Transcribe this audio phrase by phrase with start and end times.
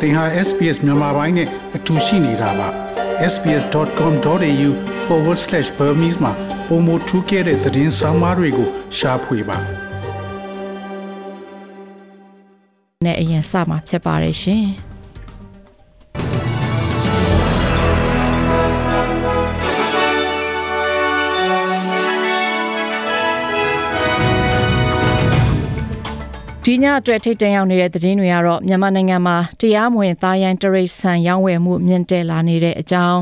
[0.00, 2.68] သင်ဟာ SPS မြန်မာပိုင်းနဲ့အတူရှိနေတာပါ
[3.32, 6.32] sps.com.au/burmese မှာ
[6.68, 9.58] ပုံမထူးခဲ့တဲ့သတင်းစာမားတွေကိုရှားဖွေပါ
[13.04, 14.64] နဲ့အရင်စမှာဖြစ်ပါတယ်ရှင်။
[26.70, 33.18] ဒီညအတွက်ထိတ်တန့်ရောက်နေတဲ့သတင်းတွေကတော့မြန်မာနိုင်ငံမှာတရားမဝင်သားရိုင်းတရိတ်ဆန်ရောင်းဝယ်မှုမြင့်တက်လာနေတဲ့အကြောင်း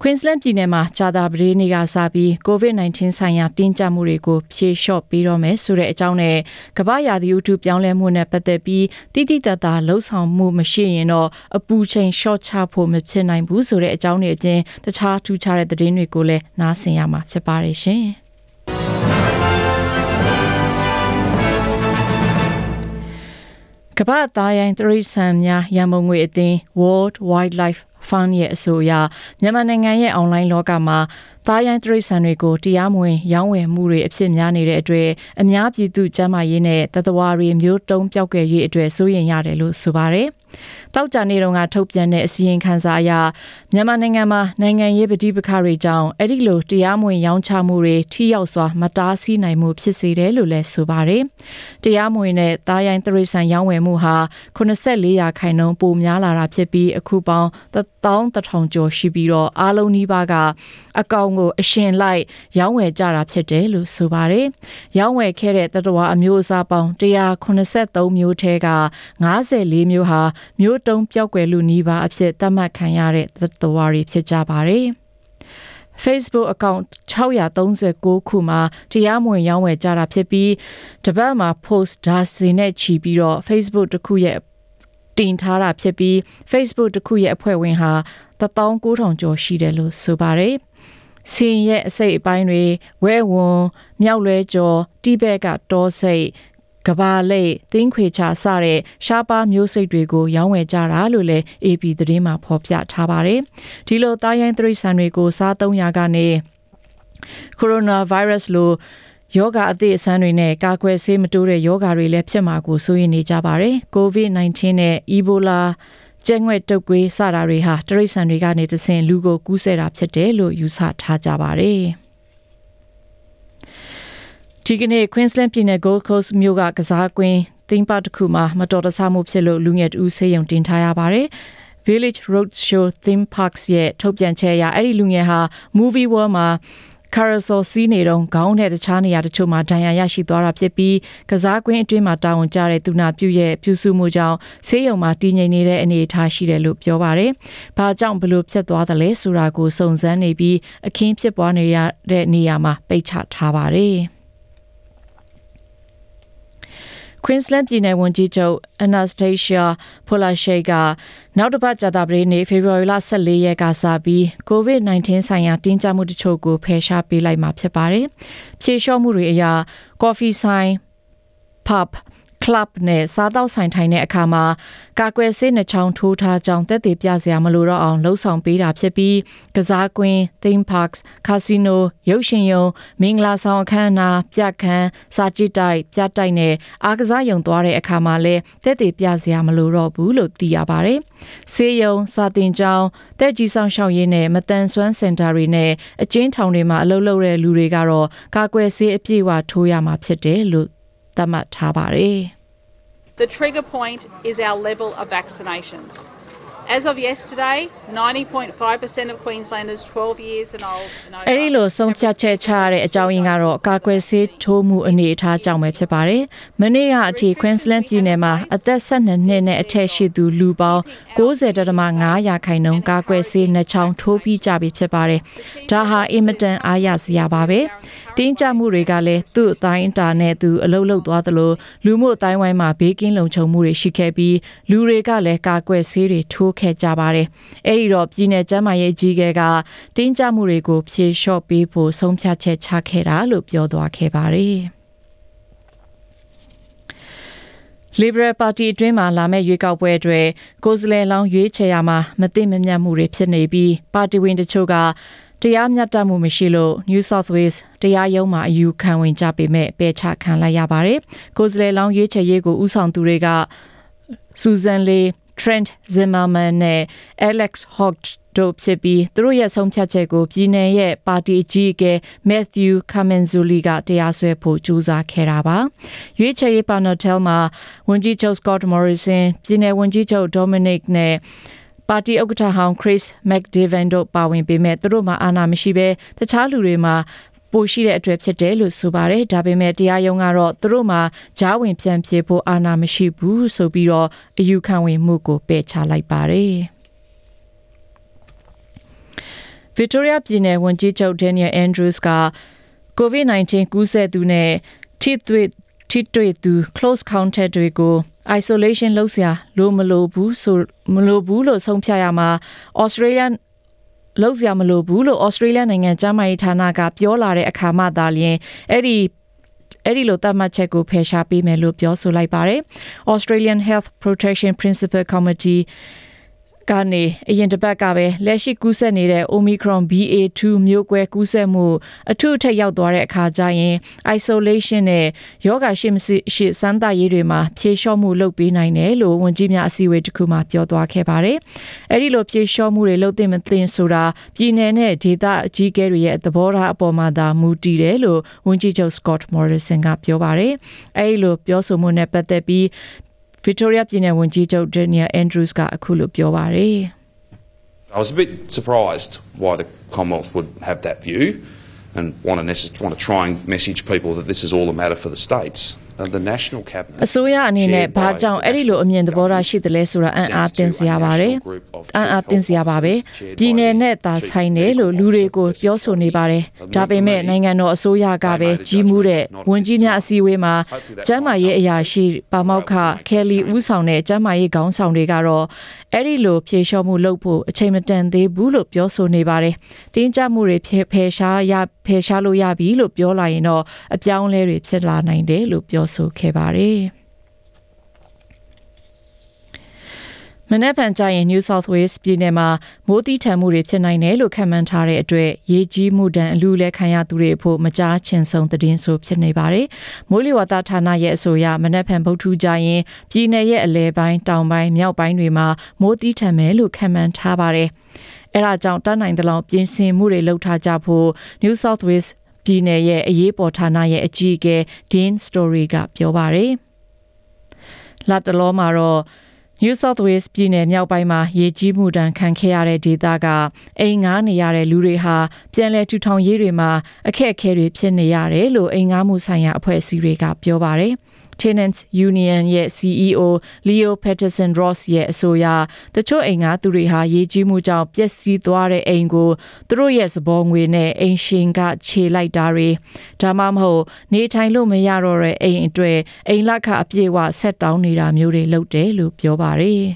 [0.00, 6.36] Queensland ပြည်နယ်မှာဂျာတာပဒေးနေ့ကစပြီး COVID-19 ဆိုင်ရာတင်းကျပ်မှုတွေကိုဖြေလျှော့ပေးတော့မယ်ဆိုတဲ့အကြောင်းနဲ့
[6.78, 8.84] ကမ္ဘာရာသီဥတုပြောင်းလဲမှုနဲ့ပတ်သက်ပြီး
[9.14, 18.06] တိတိတတ်တာလှုပ်ဆောင်မှုမရှိရင်တော့အပူချိန်လျှော့ချဖို့မဖြစ်နိုင်ဘူးဆိုတဲ့အကြောင်းတွေအပြင်တခြားထူးခြားတဲ့သတင်းတွေကိုလည်းနားဆင်ရမှာဖြစ်ပါတယ်ရှင်။
[24.00, 28.92] ကမ္ဘာသားရိုင်းသရိษံများရန်ပုံငွေအသင်း World Wildlife Fund ရဲ့အဆိုအရ
[29.40, 30.98] မြန်မာနိုင်ငံရဲ့အွန်လိုင်းလောကမှာ
[31.48, 35.08] သားရိုင်းသရိษံတွေကိုတရားမဝင်ရောင်းဝယ်မှုတွေအဖြစ်များနေတဲ့အတွက်
[35.40, 40.28] အများပြည်သူကျန်းမာရေးနဲ့တသဝါတွေမျိုးတုံးပြောက်ကွယ်ရေးအတွက်စိုးရိမ်ရတယ်လို့ဆိုပါတယ်။
[40.94, 43.12] တောက်ကြနေတုန်းကထုတ်ပြန်တဲ့အစည်းအဝေးခန်းစာအရ
[43.72, 51.22] မြန်မာနိုင်ငံမှာနိုင်ငံရေးပဋိပက္ခတွေကြောင့်အဲ့ဒီလိုတရားမဝင်ရောင်းချမှုတွေထိရောက်စွာမတားဆီးနိုင်မှုဖြစ်စေတယ်လို့လည်းဆိုပါတယ်။
[51.84, 54.16] တရားမဝင်တဲ့သားရိုင်းတရိษံရောင်းဝယ်မှုဟာ
[54.56, 60.34] 84ရာခိုင်နှုန်းပိုများလာတာဖြစ်ပြီးအခုပေါင်း1000ကျော်ရှိပြီးတော့အားလုံးနီးပါးက
[61.00, 62.22] အကောင်ကိုအရှင်လိုက်
[62.58, 64.46] ရောင်းဝယ်ကြတာဖြစ်တယ်လို့ဆိုပါတယ်။
[64.98, 68.68] ရောင်းဝယ်ခဲ့တဲ့တတဝါအမျိုးအစားပေါင်း183မျိုးထဲက
[69.24, 70.22] 54မျိုးဟာ
[70.60, 74.86] မျိုးတုံးပျောက်ကွယ်လူနီးပါးအဖြစ်သတ်မှတ်ခံရတဲ့တတဝါတွေဖြစ်ကြပါတယ်။
[76.04, 78.60] Facebook account 639ခုမှာ
[78.92, 80.52] တရားမဝင်ရောင်းဝယ်ကြတာဖြစ်ပြီး
[81.04, 84.38] တပတ်မှာ post ဒါစင်နဲ့ချီပြီးတော့ Facebook တစ်ခုရဲ့
[85.18, 86.16] တင်ထားတာဖြစ်ပြီး
[86.50, 87.92] Facebook တစ်ခုရဲ့အဖွဲ့ဝင်ဟာ
[88.40, 90.54] 19000ကျော်ရှိတယ်လို့ဆိုပါတယ်။
[91.32, 92.64] စင်ရဲ့အစိတ်အပိုင်းတွေ
[93.04, 93.60] ဝဲဝွန်
[94.02, 96.26] မြောက်လွဲကျော်တိဘက်ကတောစိတ်
[96.86, 103.40] ကဘာလိတ်သင်းခွေချစတဲ့ရှားပါမျိုးစိတ်တွေကိုရောင်းဝယ်ကြတာလို့လည်း AP သတင်းမှာဖော်ပြထားပါတယ်။
[103.86, 106.26] ဒီလိုသားရိုင်းသရိษံတွေကိုစားသုံးရာကနေ
[107.58, 108.70] ကိုရိုနာဗိုင်းရပ်စ်လို
[109.36, 115.60] ယောဂအသည့်အဆန်းတွေနဲ့ကာကွယ်ဆေးမတိုးတဲ့ယောဂတွေလည်းဖြစ်မှာကိုစိုးရိမ်နေကြပါတယ်။ COVID-19 နဲ့ Ebola
[116.26, 121.80] ကျဲငွဲ့တုပ်ကွေးစတာတွေဟာတရိษံတွေကနေတဆင်လူကိုကူးစက်တာဖြစ်တယ်လို့ယူဆထားကြပါတယ်။
[124.64, 131.26] ဒီကနေ့ Queensland ပြည်နယ် Gold Coast မြို့ကကစားကွင်းသင်းပါတစ်ခုမှာမတော်တဆမှုဖြစ်လို့လူငယ်တူဆေးရုံတင်ထားရပါတယ်။
[131.86, 135.40] Village Roadshow Theme Parks ရဲ့ထုတ်ပြန်ချက်အရအဲ့ဒီလူငယ်ဟာ
[135.78, 136.48] Movie World မှာ
[137.18, 140.96] Carousel စီးနေတော့ခေါင်းနဲ့တခြားနေရာတချို့မှာဒဏ်ရာရရှိသွားတာဖြစ်ပြီး
[141.30, 144.36] ကစားကွင်းအတွင်းမှာတာဝန်ကျတဲ့သူနာပြုရဲ့ပြုစုမှုကြောင့်
[144.68, 147.30] ဆေးရုံမှာတည်ငြိမ်နေတဲ့အနေအထားရှိတယ်လို့ပြောပါတယ်။
[147.78, 150.56] ဘာကြောင့်ဘလို့ဖြစ်သွားသလဲဆိုတာကိုစုံစမ်းနေပြီး
[150.86, 151.76] အခင်းဖြစ်ပွားနေရ
[152.10, 153.96] တဲ့နေရာမှာပိတ်ချထားပါတယ်။
[157.28, 159.64] Queensland ပြည်နယ်ဝန်ကြီးချုပ် Anastasia
[160.08, 160.72] Palaszczuk က
[161.38, 168.06] နောက်တစ်ပတ်ကြာသပတေးနေ့ဖေဖော်ဝါရီလ14ရက်ကစပြီး COVID-19 ဆိုင်ရာတင်းကျပ်မှုတချို့ကိုဖယ်ရှားပေးလိုက်မှာဖြစ်ပါတယ်။
[168.62, 169.44] ဖြေလျှော့မှုတွေအရ
[170.02, 170.70] coffee ဆိုင်
[171.68, 171.88] pub
[172.46, 174.44] club နဲ့စားတောက်ဆိုင်ထိုင်တဲ့အခါမှာ
[175.00, 179.16] ကာကွယ်ဆေးနှချောင်းထိုးထားကြောင်းသက်သေပြစရာမလိုတော့အောင်လှုံ့ဆော်ပေးတာဖြစ်ပြီး
[179.56, 181.76] ကစားကွင်း theme parks casino
[182.10, 182.64] ရုပ်ရှင်ရုံ
[183.00, 184.86] မင်္ဂလာဆောင်အခမ်းအနားပြခန်း
[185.16, 186.54] စာကြည့်တိုက်ပြတိုက်နဲ့
[186.84, 190.98] အားကစားရုံသွားတဲ့အခါမှာလည်းသက်သေပြစရာမလိုတော့ဘူးလို့သိရပါတယ်။
[191.52, 192.86] ဆေးရုံစာတင်ကျောင်း
[193.20, 195.70] တက်ကြီးဆောင်ရှောက်ရေးနဲ့မတန်ဆွမ်းစင်တာတွေနဲ့
[196.02, 198.06] အကျဉ်းထောင်တွေမှာအလုပ်လုပ်တဲ့လူတွေကတော့
[198.36, 200.68] ကာကွယ်ဆေးအပြည့်အဝထိုးရမှာဖြစ်တယ်လို့
[201.16, 202.20] သတ်မှတ်ထားပါတယ်။
[203.16, 206.10] The trigger point is our level of vaccinations.
[206.68, 216.22] As of yesterday, 90.5% of Queenslanders 12 years and old and over အဲ့ဒီလိုဆုံးဖြတ်ချက်ချရတဲ့အကြောင်းရင်းကတော့ကာကွယ်ဆေးထိုးမှုအနေအထားကြောင့်ပဲဖြစ်ပါတယ်။
[216.60, 220.82] မနေ့ကအထိ Queensland ပြည်နယ်မှာအသက်12နှစ်နဲ့အထက်ရှိသူလူပေါင်း
[221.18, 225.20] 90.5ရာခိုင်နှုန်းကာကွယ်ဆေးနှစ်ချောင်းထိုးပြီးကြပြီဖြစ်ပါတယ်။
[225.70, 227.60] ဒါဟာအင်မတန်အားရစရာပါပဲ။
[228.18, 231.52] တင်းကြပ်မှုတွေကလည်းသူ့အတိုင်းအတာနဲ့သူအလုလုသွားသလို
[231.84, 234.36] လူမှုအတိုင်းဝိုင်းမှာဘေးကင်းလုံခြုံမှုတွေရှိခဲ့ပြီး
[234.70, 237.26] လူတွေကလည်းကာကွယ်ဆေးတွေထိုးခဲ့ကြပါတယ်။
[237.66, 239.42] အဲဒီတော့ပြည်내ကျန်းမာရေးကြီးကဲက
[239.96, 244.58] တင်းကြပ်မှုတွေကိုဖြေလျှော့ပေးဖို့ဆုံးဖြတ်ချက်ချခဲ့တာလို့ပြောသွားခဲ့ပါတယ်။
[248.00, 250.26] Liberal Party အတွင်းမှာလာမယ့်ရွေးကောက်ပွဲအတွက်
[250.64, 254.74] ကိုယ်စားလှယ်လောင်းရွေးချယ်ရမှာမသိမမြတ်မှုတွေဖြစ်နေပြီးပါတီဝင်တချို့က
[255.42, 260.98] တရားမျှတမှုမရှိလို့ New South Wales တရားရုံးမှာအယူခံဝင်ကြပေမဲ့ပယ်ချခံလိုက်ရပါတယ်။
[261.36, 263.26] ကိုယ်စားလှယ်လောင်းရွေးချယ်ရေးကိုဥဆောင်သူတွေက
[264.40, 265.00] စူဇန်လေ
[265.40, 266.82] Trent Zimmerman နဲ့
[267.28, 268.00] Alex Hogg
[268.36, 271.92] တို့ဖြစ်ပြီးသူတို့ရဲ့ဆုံးဖြတ်ချက်ကိုပြည်내ရဲ့ပါတီအကြီးအကဲ
[272.28, 275.58] Matthew Kamenzuli ကတရားစွဲဖို့ကြိုးစားခဲ့တာပါ။
[276.18, 276.96] ရွေးချယ်ရေး panel
[277.26, 277.38] မှာ
[277.88, 281.14] ဝန်ကြီးချုပ် Scott Morrison ပြည်내ဝန်ကြီးချုပ် Dominic နဲ့
[281.88, 285.88] ပါတီဥက္ကဋ္ဌဟောင်း Chris McDavan တို့ပါဝင်ပေမဲ့သူတို့မှာအာဏာမရှိဘဲ
[286.18, 286.94] တခြားလူတွေမှာ
[287.52, 291.00] ပိုရှိတဲ့အတွက်ဖြစ်တယ်လို့ဆိုပါတယ်ဒါပေမဲ့တရားရုံးကတော့သူတို့မှာ
[291.38, 296.54] ဂျားဝင်ပြန်ပြေဖို့အာဏာမရှိဘူးဆိုပြီးတော့အယူခံဝင်မှုကိုပယ်ချလိုက်ပါတယ်
[299.78, 302.10] Victoria ပြည်နယ်ဝန်ကြီးချုပ် Daniel Andrews က
[302.98, 304.50] COVID-19 ကူးစက်သူနဲ့
[305.00, 305.46] ထိတွေ့
[305.90, 307.96] ထိတွေ့သူ close contact တွေကို
[308.38, 310.56] isolation လုပ်စရာလိုမလိုဘူးဆို
[310.94, 312.28] မလိုဘူးလို့ဆုံးဖြတ်ရမှာ
[312.82, 313.26] Australia
[314.22, 318.36] လောက်စရာမလိုဘူးလို့ Australia နိုင်ငံကျန်းမာရေးဌာနကပြောလာတဲ့အခါမှသာလျှင်
[318.70, 318.96] အဲ့ဒီ
[319.84, 322.60] အဲ့ဒီလိုသတ်မှတ်ချက်ကိုဖယ်ရှားပေးမယ်လို့ပြောဆိုလိုက်ပါတယ်။
[323.12, 325.60] Australian Health Protection Principal Committee
[326.70, 331.66] ကနေအရင်တစ်ပတ်ကပဲလက်ရှိကူးစက်နေတဲ့ Omicron BA2 မျိုးကွဲကူးစက်မှု
[332.10, 333.74] အထူးအထက်ရောက်သွားတဲ့အခါကျရင်
[334.16, 335.06] isolation နဲ့
[335.46, 341.38] ယောဂရှိမရှိရှိစမ်းသပ်ရေးတွေမှာဖြေလျှော့မှုလုပ်ပေးနိုင်တယ်လို့ဝန်ကြီးများအစည်းအဝေးတစ်ခုမှာပြောသွားခဲ့ပါတယ်။
[341.92, 344.04] အဲဒီလိုဖြေလျှော့မှုတွေလုပ်သင့်မသင့်ဆိုတာ
[344.36, 350.52] ပြည်내နဲ့ဒေသအကြီးအကဲတွေရဲ့သဘောထားအပေါ်မှာသာမူတည်တယ်လို့ဝန်ကြီးချုပ် Scott Morrison ကပြောပါတယ်။
[350.98, 352.66] အဲဒီလိုပြောဆိုမှုနဲ့ပတ်သက်ပြီး
[353.47, 356.79] Victoria ပြည်နယ်ဝန်ကြီးချုပ် Daniel Andrews ကအခုလိုပြောပါတယ်
[357.95, 359.11] I was a bit surprised
[359.43, 361.23] why the Commonwealth would have that view
[361.97, 364.75] and want to, necess- want to try and message people that this is all a
[364.81, 365.61] matter for the states.
[365.98, 371.50] Uh, the National Cabinet အစိုးရအနေနဲ့ shared ဘာ by ကြောင့် the အဲ့ဒီလိုအမြင်သဘောထား National ရှိတယ်လဲဆိုတာအံ့အားသင့်စရာပါတယ် Sends to
[371.50, 374.78] a national group of အံ့အားသင့်စရာပါပဲ chief health officers ပြည်내နဲ့ chaired by သာ the ဆိုင်တယ် chief
[374.80, 377.28] လို့ medical လူတွေကို officer ပြောဆိုနေပါတယ် Not ဒါပေမဲ့ for me.
[377.28, 383.08] နိုင်ငံတော်အစိုးရကပဲ They made a ကြီးမှုတဲ့ judgment, not ဝန်ကြီးများအစည်းအဝေးမှာ Hopefully that ကျန်းမာရေးအရာရှိပါမောက္ခ We're able to make
[383.08, 383.54] ကယ်လီ changes.
[383.54, 385.44] ဦးဆောင်တဲ့ကျန်းမာရေးခေါင်းဆောင်တွေကတော့
[385.94, 389.54] အဲ့ဒီလိုဖြေလျှော့မှုလုပ်ဖို့အချိန်မတန်သေးဘူးလို့ပြောဆိုနေပါတယ်
[389.94, 391.54] တင်းကြပ်မှုတွေဖယ်ဖယ်ရှားရ
[391.86, 393.62] ဖယ်ရှားလို့ရပြီလို့ပြောလာရင်တော့
[393.94, 396.80] အပြောင်းအလဲတွေဖြစ်လာနိုင်တယ်လို့ပြောဆိုခဲ့ပါတယ်
[400.50, 402.48] မနက်ဖြန်ကျရင် New South Wales ပြည်နယ်မှာ
[402.88, 409.66] မိုးတိထန်မှုတွေဖြစ်နိုင်တယ်လို့ခန့်မှန်းထားတဲ့အတွက်ရေကြီးမှုဒဏ်အလူလဲခံရသူတွေအဖို့မကြားချင်ဆုံးသတင်းဆိုဖြစ်နေပါတယ်။
[410.10, 415.46] မိုးလေဝသဌာနရဲ့အဆိုအရမနက်ဖြန်ဗုဒ္ဓကျရင်ပြည်နယ်ရဲ့အလဲပိုင်းတောင်ပိုင်းမြောက်ပိုင်းတွေမှာ
[415.80, 417.68] မိုးတိထန်မယ်လို့ခန့်မှန်းထားပါတယ်။
[418.34, 421.08] အဲဒါကြောင့်တတ်နိုင်သလောက်ပြင်ဆင်မှုတွေလုပ်ထားကြဖို့
[421.42, 422.08] New South Wales
[422.46, 424.56] ပြည်နယ်ရဲ့အရေးပေါ်ဌာနရဲ့အကြီးအကဲ
[424.92, 426.50] Dean Story ကပြောပါတယ်။
[428.08, 429.00] လာတလောမှာတော့
[429.62, 433.26] New South Wales ပြည်နယ်မြောက်ပိုင်းမှာရေကြီးမှုတန်ခံခဲ့ရတဲ့ဒေသက
[433.80, 435.16] အိမ်ငားနေရတဲ့လူတွေဟာ
[435.54, 436.70] ပြန်လည်ထူထောင်ရေးတွေမှာ
[437.08, 440.94] အခက်အခဲတွေဖြစ်နေရတယ်လို့အိမ်ငားမှုဆိုင်ရာအဖွဲ့အစည်းတွေကပြောပါတယ်။
[441.42, 441.78] Tenants
[442.08, 443.20] Union ရဲ့ CEO
[443.68, 445.46] Leo Patterson Ross ရဲ့အဆိုအရ
[445.94, 449.30] တချို့အိမ်ကသူတွေဟာရေကြီးမှုကြောင့်ပျက်စီးသွားတဲ့အိမ်ကို
[449.68, 452.68] သူတို့ရဲ့စဘောငွေနဲ့အိမ်ရှင်ကခြေလိုက်တာတွေ
[453.20, 455.98] ဒါမှမဟုတ်နေထိုင်လို့မရတော့တဲ့အိမ်အတွက်
[456.28, 459.86] အိမ်လက်ခအပြည့်အဝဆက်တောင်းနေတာမျိုးတွေလုပ်တယ်လို့ပြောပါတယ်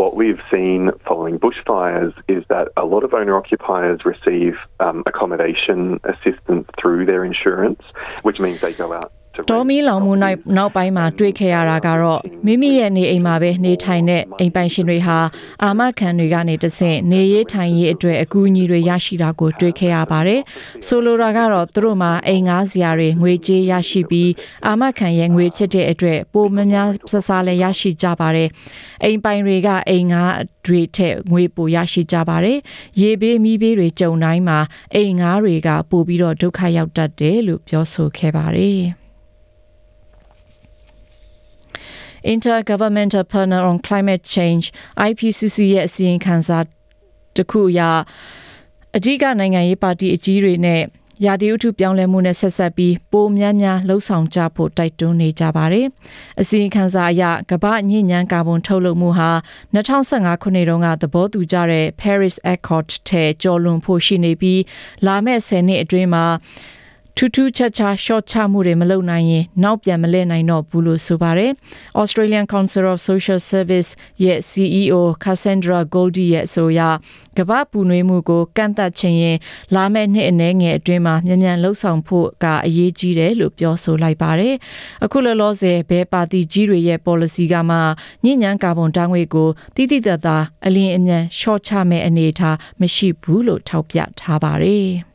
[0.00, 6.00] What we've seen following bushfires is that a lot of owner occupiers receive um, accommodation
[6.04, 7.82] assistance through their insurance,
[8.22, 9.12] which means they go out.
[9.36, 15.18] To တော် rent မီလောင်မှုနောက် properties နောက်ပိုင်းမှာတွေ့ခဲ့ရတာကတော့မိမိရဲ့နေအိမ်မှာပဲနေထိုင်တဲ့အိမ်ပိုင်ရှင်တွေဟာ
[15.64, 20.40] အာမခံတွေကနေတဆင့်နေရေးထိုင်ရေးအတွက်အကူအညီတွေရရှိတာကိုတွေ့ခဲ့ရပါတယ်။
[20.86, 24.30] ဆိုလိုတာကတော့သူတို့မှာအိမ်ငားစရာတွေငွေကြေးရရှိပြီး
[24.66, 28.48] အာမခံရဲ့ငွေဖြစ်တဲ့အတွက်ပိုများများဆဆလည်းရရှိကြပါတယ်။
[29.04, 30.32] အိမ်ပိုင်တွေကအိမ်ငား
[30.66, 32.58] တွေထက်ငွေပိုရရှိကြပါတယ်။
[33.00, 34.58] ရေဘေးမီးဘေးတွေကြုံတိုင်းမှာ
[34.94, 38.82] အိမ်ငားတွေကပိုပြီးတော့ဒုက္ခရောက်တတ်တယ်လို့ပြောဆိုခဲ့ပါတယ်။
[42.34, 44.64] Intergovernmental Panel on Climate Change
[45.08, 46.58] IPCC ရဲ့အစီရင်ခံစာ
[47.36, 47.80] တစ်ခုအရ
[48.96, 50.82] အဓိကနိုင်ငံရေးပါတီအကြီးတွေနဲ့
[51.26, 55.86] ရာသီဥတုပြောင်းလဲမှုနဲ့ဆက်ဆက်ပြီးပိုများများလှုပ်ဆောင်ကြဖို့တိုက်တွန်းနေကြပါတယ်။
[56.40, 59.30] အစီရင်ခံစာအရကမ္ဘာညဉ့်ညမ်းကာဗွန်ထုတ်လုပ်မှုဟာ
[59.74, 64.60] 2015ခုနှစ်တုန်းကသဘောတူကြတဲ့ Paris Accord ထဲကျော်လွန်ဖို့ရှိနေပြီး
[65.06, 66.24] လာမယ့်10နှစ်အတွင်းမှာ
[67.16, 71.50] ထူးထူးခြားခြား short ချမှုတွေမလုပ်နိုင်ရင်နောက်ပြန်မလဲနိုင်တော့ဘူးလို့ဆိုပါတယ်။
[72.00, 73.90] Australian Council of Social Service
[74.24, 76.80] ရဲ့ CEO Cassandra Goldie ရဲ့အဆိုအရ
[77.38, 79.36] ကမ္ဘာပူနွေးမှုကိုကန့်သတ်ခြင်းရင်
[79.74, 84.54] လာမယ့်နှစ်အနည်းငယ်အတွင်းမှာမြန်မြန်လှုပ်ဆောင်ဖို့ကအရေးကြီးတယ်လို့ပြောဆိုလိုက်ပါတယ်။
[85.04, 87.76] အခုလောလောဆယ်ဘဲပါတီကြီးတွေရဲ့ policy ကမှ
[88.24, 94.90] ညဉ့်ညမ်းကာဗွန်ဓာတ်ငွေ့ကိုတိတိတတ်တာအလင်းအမြန် short ချမဲ့အနေအထားမရှိဘူးလို့ထောက်ပြထားပါတယ်။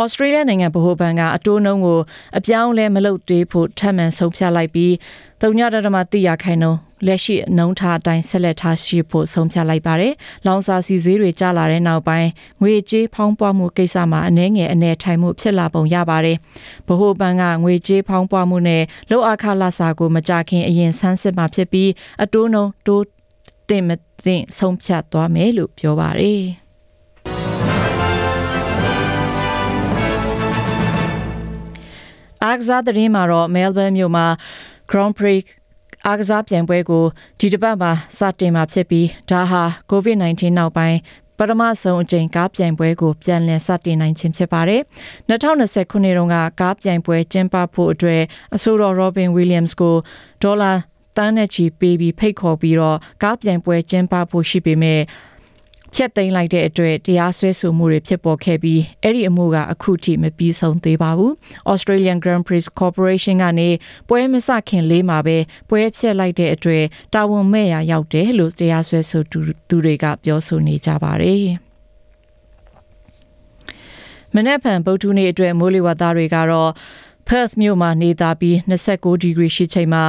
[0.00, 2.00] ဩစတြေးလျနိုင်ငံဗဟိုဘဏ်ကအတိုးနှုန်းကို
[2.38, 4.92] အပြောင်းအလဲမလုပ်သေးဖို့ထပ်မံဆုံးဖြတ်လိုက်ပြီး
[5.40, 10.12] 3.3ရာခိုင်နှုန်းလက်ရှိအနှုန်းထားအတိုင်းဆက်လက်ထားရှိဖို့ဆုံးဖြတ်လိုက်ပါတယ်။
[10.46, 12.28] လောင်စာစီဈေးတွေကျလာတဲ့နောက်ပိုင်း
[12.60, 16.36] ငွေကြေးဖောင်းပွားမှုကိစ္စမှာအနည်းငယ်အနေထိုင်မှုဖြစ်လာပုံရပါတယ်။
[16.88, 21.90] ဗဟိုဘဏ်ကငွေကြေးဖောင်းပွားမှုနဲ့လောက်အခလစာကိုမကြခင်အရင်ဆန်းစစ်မှာဖြစ်ပြီး
[22.22, 23.04] အတိုးနှုန်းတိုး
[23.68, 23.90] တင်မ
[24.24, 26.42] တင်ဆုံးဖြတ်သွားမယ်လို့ပြောပါတယ်။
[32.44, 34.26] အားကစားသတင်းမှာတော့ Melbourne မြို့မှာ
[34.90, 35.40] Grand Prix
[36.06, 37.04] အားကစားပြိုင်ပွဲကို
[37.38, 40.98] ဒီတစ်ပတ်မှာစတင်မှာဖြစ်ပြီးဒါဟာ COVID-19 နောက်ပိုင်း
[41.38, 44.82] ပထမဆုံးအကြိမ်ကားပြိုင်ပွဲကိုပြန်လည်စတင်နိုင်ခြင်းဖြစ်ပါတယ်။
[45.28, 48.22] 2020ခုနှစ်တုန်းကကားပြိုင်ပွဲကျင်းပဖို့အတွက်
[48.54, 49.96] အဆိုတော် Robin Williams ကို
[50.42, 50.72] ဒေါ်လာ
[51.16, 55.00] တန်းနဲ့ချီပေးပြီးဖိတ်ခေါ်ပြီးတော့ကားပြိုင်ပွဲကျင်းပဖို့ရှိပေမဲ့
[55.94, 61.32] ဖြတ်သိမ်းလိုက်တဲ့အတွက်တရားစွဲဆိုမှုတွေဖြစ်ပေါ်ခဲ့ပြီးအဲ့ဒီအမှုကအခုထိမပြီးဆုံးသေးပါဘူး။
[61.72, 63.68] Australian Grand Prix Corporation ကနေ
[64.08, 65.36] ပွဲမစခင်လေးမှာပဲ
[65.68, 71.44] ပွဲဖြတ်လိုက်တဲ့အတွက်တာဝန်မဲ့ရာရောက်တယ်လို့တရားစွဲဆိုသူသူတွေကပြောဆိုနေကြပါတယ်။
[74.34, 76.70] မနေ့ဖန်ဗုဒ္ဓနေ့အတွက်မိုးလေဝသတွေကတော့
[77.28, 80.04] Perth မြို့မှာနေသားပြီး29ဒီဂရီရှိချိန်မှာ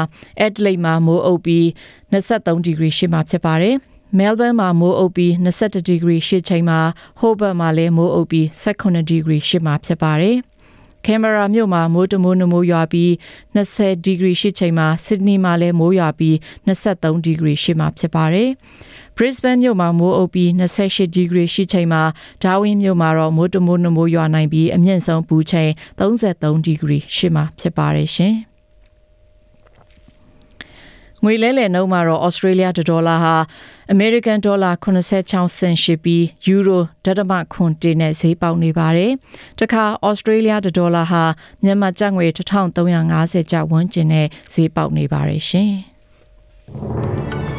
[0.45, 1.65] Adelaide မှာမိုးအုပ်ပြီး
[2.11, 3.77] 23ဒီဂရီရှိမှဖြစ်ပါတယ်။
[4.17, 6.79] Melbourne မှာမိုးအုပ်ပြီး21ဒီဂရီရှိချိန်မှာ
[7.19, 10.37] Hobart မှာလည်းမိုးအုပ်ပြီး18ဒီဂရီရှိမှဖြစ်ပါတယ်။
[11.05, 13.11] Canberra မြို့မှာမိုးတမိုးနမိုးရွာပြီး
[13.55, 16.35] 20ဒီဂရီရှိချိန်မှာ Sydney မှာလည်းမိုးရွာပြီး
[16.67, 18.49] 23ဒီဂရီရှိမှဖြစ်ပါတယ်။
[19.17, 22.03] Brisbane မြို့မှာမိုးအုပ်ပြီး28ဒီဂရီရှိချိန်မှာ
[22.43, 28.35] Darwin မြို့မှာတော့မိုးတမိုးနမိုးရွာနိုင်ပြီးအမြင့်ဆုံးပူချိန်33ဒီဂရီရှိမှဖြစ်ပါတယ်ရှင်။
[31.23, 33.35] ငွေလဲလှယ်နှုန်းမှာတော့ Australia ဒေါ်လာဟာ
[33.93, 39.11] American ဒေါ်လာ86စင်ရှိပြီးယူရိုဒသမခွန်တေနဲ့ဈေးပေါက်နေပါတယ်။
[39.59, 41.23] တခါ Australia ဒေါ်လာဟာ
[41.63, 45.73] မြန်မာကျပ်ငွေ1350ကျပ်ဝန်းကျင်နဲ့ဈေးပေါက်နေပါတယ်ရှင်။